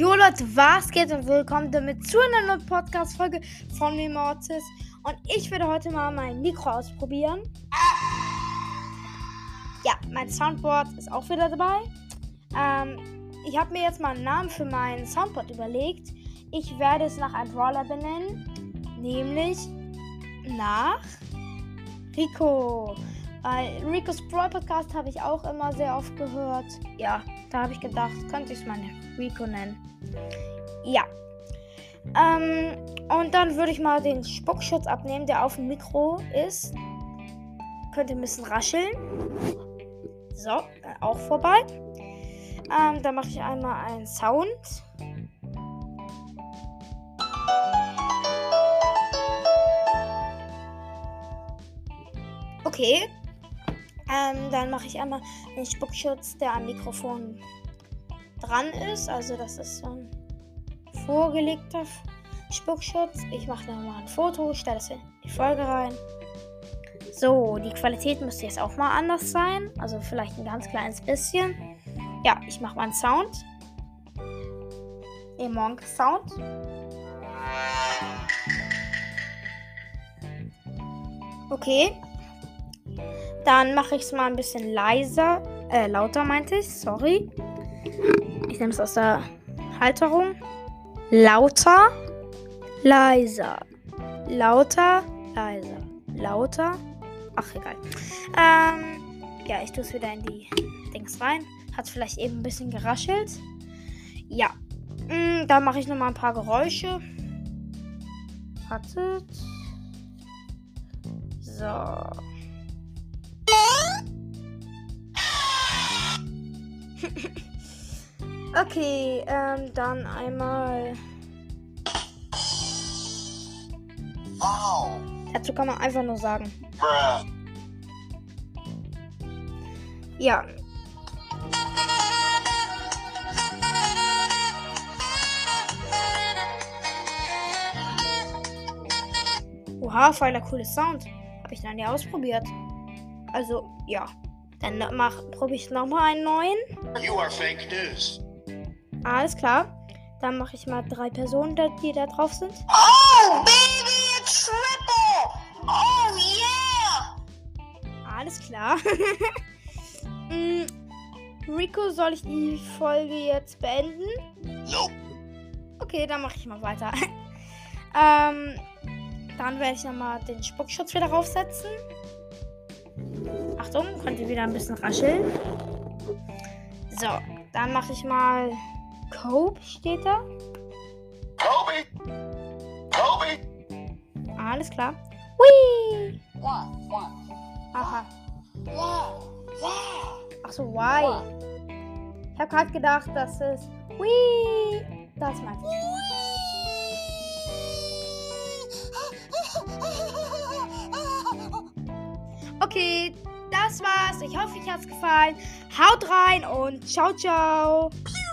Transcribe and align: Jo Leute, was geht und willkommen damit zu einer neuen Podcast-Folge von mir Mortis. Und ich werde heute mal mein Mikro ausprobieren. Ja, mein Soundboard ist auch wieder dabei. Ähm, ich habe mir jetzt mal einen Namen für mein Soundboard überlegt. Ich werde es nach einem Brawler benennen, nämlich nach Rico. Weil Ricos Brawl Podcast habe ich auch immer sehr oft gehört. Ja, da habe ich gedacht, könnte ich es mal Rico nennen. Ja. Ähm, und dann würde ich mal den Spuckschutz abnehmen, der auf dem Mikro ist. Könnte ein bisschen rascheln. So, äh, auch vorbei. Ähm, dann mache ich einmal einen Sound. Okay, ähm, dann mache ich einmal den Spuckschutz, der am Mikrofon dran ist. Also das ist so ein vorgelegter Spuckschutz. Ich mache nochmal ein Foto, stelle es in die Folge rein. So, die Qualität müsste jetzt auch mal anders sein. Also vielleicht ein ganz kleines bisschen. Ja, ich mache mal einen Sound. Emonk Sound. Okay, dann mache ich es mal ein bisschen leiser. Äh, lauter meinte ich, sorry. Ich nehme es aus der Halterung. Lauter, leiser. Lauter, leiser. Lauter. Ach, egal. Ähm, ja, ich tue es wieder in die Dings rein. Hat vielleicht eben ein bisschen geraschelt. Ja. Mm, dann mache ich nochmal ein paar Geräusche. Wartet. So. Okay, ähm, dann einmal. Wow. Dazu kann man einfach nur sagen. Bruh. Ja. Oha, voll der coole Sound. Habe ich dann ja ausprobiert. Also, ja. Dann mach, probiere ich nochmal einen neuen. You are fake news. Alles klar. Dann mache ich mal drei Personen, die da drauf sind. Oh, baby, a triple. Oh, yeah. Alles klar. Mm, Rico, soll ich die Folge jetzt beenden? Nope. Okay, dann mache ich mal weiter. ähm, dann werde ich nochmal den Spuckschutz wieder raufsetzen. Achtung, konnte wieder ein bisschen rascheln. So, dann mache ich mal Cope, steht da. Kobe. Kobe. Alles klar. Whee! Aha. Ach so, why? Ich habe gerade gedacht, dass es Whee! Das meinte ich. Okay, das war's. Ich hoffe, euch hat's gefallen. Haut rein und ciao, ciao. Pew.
Jo 0.00 0.14
Leute, 0.14 0.46
was 0.56 0.90
geht 0.90 1.12
und 1.12 1.26
willkommen 1.26 1.70
damit 1.70 2.06
zu 2.06 2.16
einer 2.18 2.56
neuen 2.56 2.64
Podcast-Folge 2.64 3.38
von 3.76 3.96
mir 3.96 4.08
Mortis. 4.08 4.64
Und 5.02 5.16
ich 5.36 5.50
werde 5.50 5.66
heute 5.66 5.90
mal 5.90 6.10
mein 6.10 6.40
Mikro 6.40 6.70
ausprobieren. 6.70 7.40
Ja, 9.84 9.92
mein 10.10 10.30
Soundboard 10.30 10.96
ist 10.96 11.12
auch 11.12 11.28
wieder 11.28 11.50
dabei. 11.50 11.80
Ähm, 12.56 12.98
ich 13.46 13.58
habe 13.58 13.74
mir 13.74 13.82
jetzt 13.82 14.00
mal 14.00 14.14
einen 14.14 14.24
Namen 14.24 14.48
für 14.48 14.64
mein 14.64 15.06
Soundboard 15.06 15.50
überlegt. 15.50 16.08
Ich 16.50 16.78
werde 16.78 17.04
es 17.04 17.18
nach 17.18 17.34
einem 17.34 17.52
Brawler 17.52 17.84
benennen, 17.84 18.50
nämlich 18.98 19.58
nach 20.46 21.02
Rico. 22.16 22.96
Weil 23.42 23.84
Ricos 23.86 24.26
Brawl 24.28 24.48
Podcast 24.48 24.94
habe 24.94 25.10
ich 25.10 25.20
auch 25.20 25.44
immer 25.44 25.74
sehr 25.74 25.94
oft 25.94 26.16
gehört. 26.16 26.64
Ja, 26.96 27.22
da 27.50 27.62
habe 27.62 27.72
ich 27.72 27.80
gedacht, 27.80 28.12
könnte 28.30 28.52
ich 28.52 28.60
es 28.60 28.66
mal 28.66 28.78
Rico 29.18 29.46
nennen. 29.46 29.76
Ja. 30.84 31.04
Ähm, 32.16 32.76
und 33.10 33.34
dann 33.34 33.56
würde 33.56 33.72
ich 33.72 33.80
mal 33.80 34.00
den 34.00 34.24
Spuckschutz 34.24 34.86
abnehmen, 34.86 35.26
der 35.26 35.44
auf 35.44 35.56
dem 35.56 35.66
Mikro 35.68 36.20
ist. 36.46 36.74
Könnte 37.94 38.14
ein 38.14 38.20
bisschen 38.20 38.44
rascheln. 38.44 38.90
So, 40.34 40.50
äh, 40.50 40.94
auch 41.00 41.18
vorbei. 41.18 41.58
Ähm, 42.70 43.02
dann 43.02 43.16
mache 43.16 43.28
ich 43.28 43.40
einmal 43.40 43.84
einen 43.84 44.06
Sound. 44.06 44.84
Okay, 52.64 53.08
ähm, 54.10 54.50
dann 54.50 54.70
mache 54.70 54.86
ich 54.86 55.00
einmal 55.00 55.20
den 55.56 55.66
Spuckschutz, 55.66 56.36
der 56.38 56.54
am 56.54 56.66
Mikrofon 56.66 57.38
dran 58.40 58.66
ist. 58.92 59.08
Also 59.08 59.36
das 59.36 59.58
ist 59.58 59.78
so 59.78 59.86
ein 59.86 60.10
vorgelegter 61.06 61.84
Spuckschutz. 62.50 63.22
Ich 63.32 63.46
mache 63.46 63.70
nochmal 63.70 64.02
ein 64.02 64.08
Foto, 64.08 64.52
stelle 64.54 64.78
es 64.78 64.90
in 64.90 64.98
die 65.24 65.30
Folge 65.30 65.62
rein. 65.62 65.92
So, 67.12 67.58
die 67.58 67.70
Qualität 67.70 68.20
müsste 68.20 68.44
jetzt 68.44 68.58
auch 68.60 68.76
mal 68.76 68.96
anders 68.96 69.30
sein. 69.30 69.70
Also 69.78 70.00
vielleicht 70.00 70.38
ein 70.38 70.44
ganz 70.44 70.68
kleines 70.68 71.00
bisschen. 71.00 71.54
Ja, 72.24 72.40
ich 72.46 72.60
mache 72.60 72.76
mal 72.76 72.84
einen 72.84 72.94
Sound. 72.94 73.44
Emonk 75.38 75.82
Sound. 75.82 76.32
Okay, 81.50 81.92
dann 83.44 83.74
mache 83.74 83.96
ich 83.96 84.02
es 84.02 84.12
mal 84.12 84.26
ein 84.26 84.36
bisschen 84.36 84.72
leiser. 84.72 85.42
Äh, 85.70 85.86
lauter 85.86 86.24
meinte 86.24 86.56
ich, 86.56 86.68
sorry. 86.68 87.30
Ich 88.48 88.58
nehme 88.58 88.72
es 88.72 88.80
aus 88.80 88.94
der 88.94 89.22
Halterung. 89.78 90.34
Lauter, 91.10 91.90
leiser. 92.82 93.58
Lauter, 94.28 95.02
leiser. 95.34 95.78
Lauter. 96.14 96.76
Ach, 97.36 97.54
egal. 97.54 97.76
Ähm, 98.36 99.24
ja, 99.46 99.62
ich 99.62 99.72
tue 99.72 99.82
es 99.82 99.92
wieder 99.94 100.12
in 100.12 100.22
die 100.22 100.48
Dings 100.92 101.20
rein. 101.20 101.44
Hat 101.76 101.88
vielleicht 101.88 102.18
eben 102.18 102.38
ein 102.38 102.42
bisschen 102.42 102.70
geraschelt. 102.70 103.30
Ja. 104.28 104.50
Mm, 105.08 105.46
dann 105.46 105.64
mache 105.64 105.80
ich 105.80 105.88
nochmal 105.88 106.08
ein 106.08 106.14
paar 106.14 106.34
Geräusche. 106.34 107.00
Wartet. 108.68 109.24
So. 111.40 111.66
Okay, 118.60 119.24
ähm, 119.26 119.72
dann 119.74 120.06
einmal. 120.06 120.94
Wow. 124.38 125.00
Dazu 125.32 125.52
kann 125.52 125.66
man 125.66 125.78
einfach 125.78 126.02
nur 126.02 126.16
sagen. 126.16 126.50
Bruh. 126.78 127.24
Ja. 130.18 130.44
Oha, 139.80 140.12
voll 140.12 140.32
der 140.32 140.42
coole 140.42 140.64
Sound. 140.64 141.04
Habe 141.42 141.54
ich 141.54 141.62
dann 141.62 141.78
ja 141.78 141.92
ausprobiert. 141.92 142.46
Also, 143.32 143.68
ja. 143.86 144.06
Dann 144.60 144.78
mach, 144.94 145.14
probiere 145.30 145.56
ich 145.56 145.70
nochmal 145.70 146.12
einen 146.12 146.24
neuen. 146.24 146.56
You 147.02 147.18
are 147.18 147.30
fake 147.30 147.68
news. 147.70 148.20
Alles 149.04 149.36
klar. 149.36 149.76
Dann 150.20 150.36
mache 150.36 150.54
ich 150.54 150.66
mal 150.66 150.82
drei 150.82 151.08
Personen, 151.08 151.56
die 151.82 151.92
da 151.92 152.06
drauf 152.06 152.32
sind. 152.34 152.52
Oh, 152.68 153.38
baby, 153.38 154.00
a 154.16 154.22
triple. 154.26 155.40
Oh, 155.62 156.14
yeah. 156.16 157.16
Alles 158.18 158.38
klar. 158.40 158.76
Mm, 160.30 160.64
Rico, 161.48 161.90
soll 161.90 162.12
ich 162.12 162.22
die 162.22 162.60
Folge 162.78 163.14
jetzt 163.14 163.58
beenden? 163.58 164.08
Nope. 164.70 164.92
Okay, 165.80 166.06
dann 166.06 166.22
mache 166.22 166.36
ich 166.36 166.46
mal 166.46 166.62
weiter. 166.62 166.92
ähm, 167.94 168.54
dann 169.36 169.58
werde 169.58 169.74
ich 169.74 169.82
nochmal 169.82 170.20
den 170.28 170.40
Spuckschutz 170.42 170.94
wieder 170.94 171.06
raufsetzen. 171.06 171.70
Achtung, 173.72 173.86
konnte 174.02 174.28
wieder 174.28 174.42
ein 174.42 174.52
bisschen 174.52 174.76
rascheln. 174.78 175.30
So, 176.98 177.06
dann 177.52 177.72
mache 177.72 177.92
ich 177.92 178.02
mal 178.02 178.50
Cope, 179.22 179.62
steht 179.62 180.04
da. 180.04 180.24
Kobe. 181.38 181.86
Kobe. 182.90 183.38
Alles 184.36 184.70
klar. 184.70 184.92
Whee! 185.38 186.20
Aha. 186.42 188.04
Ach 190.42 190.50
so, 190.50 190.64
why? 190.74 191.22
Ich 192.34 192.40
habe 192.40 192.48
gerade 192.48 192.72
gedacht, 192.72 193.08
dass 193.14 193.40
es 193.40 193.68
Whee! 194.00 195.08
Das 195.14 195.40
meinte 195.42 195.64
ich. 195.64 195.76
Okay, 202.62 203.14
das 203.50 203.80
war's. 203.80 204.22
Ich 204.22 204.36
hoffe, 204.36 204.58
euch 204.58 204.70
hat's 204.70 204.86
gefallen. 204.86 205.36
Haut 205.76 206.08
rein 206.08 206.44
und 206.44 206.88
ciao, 206.88 207.12
ciao. 207.14 207.90
Pew. 207.90 208.29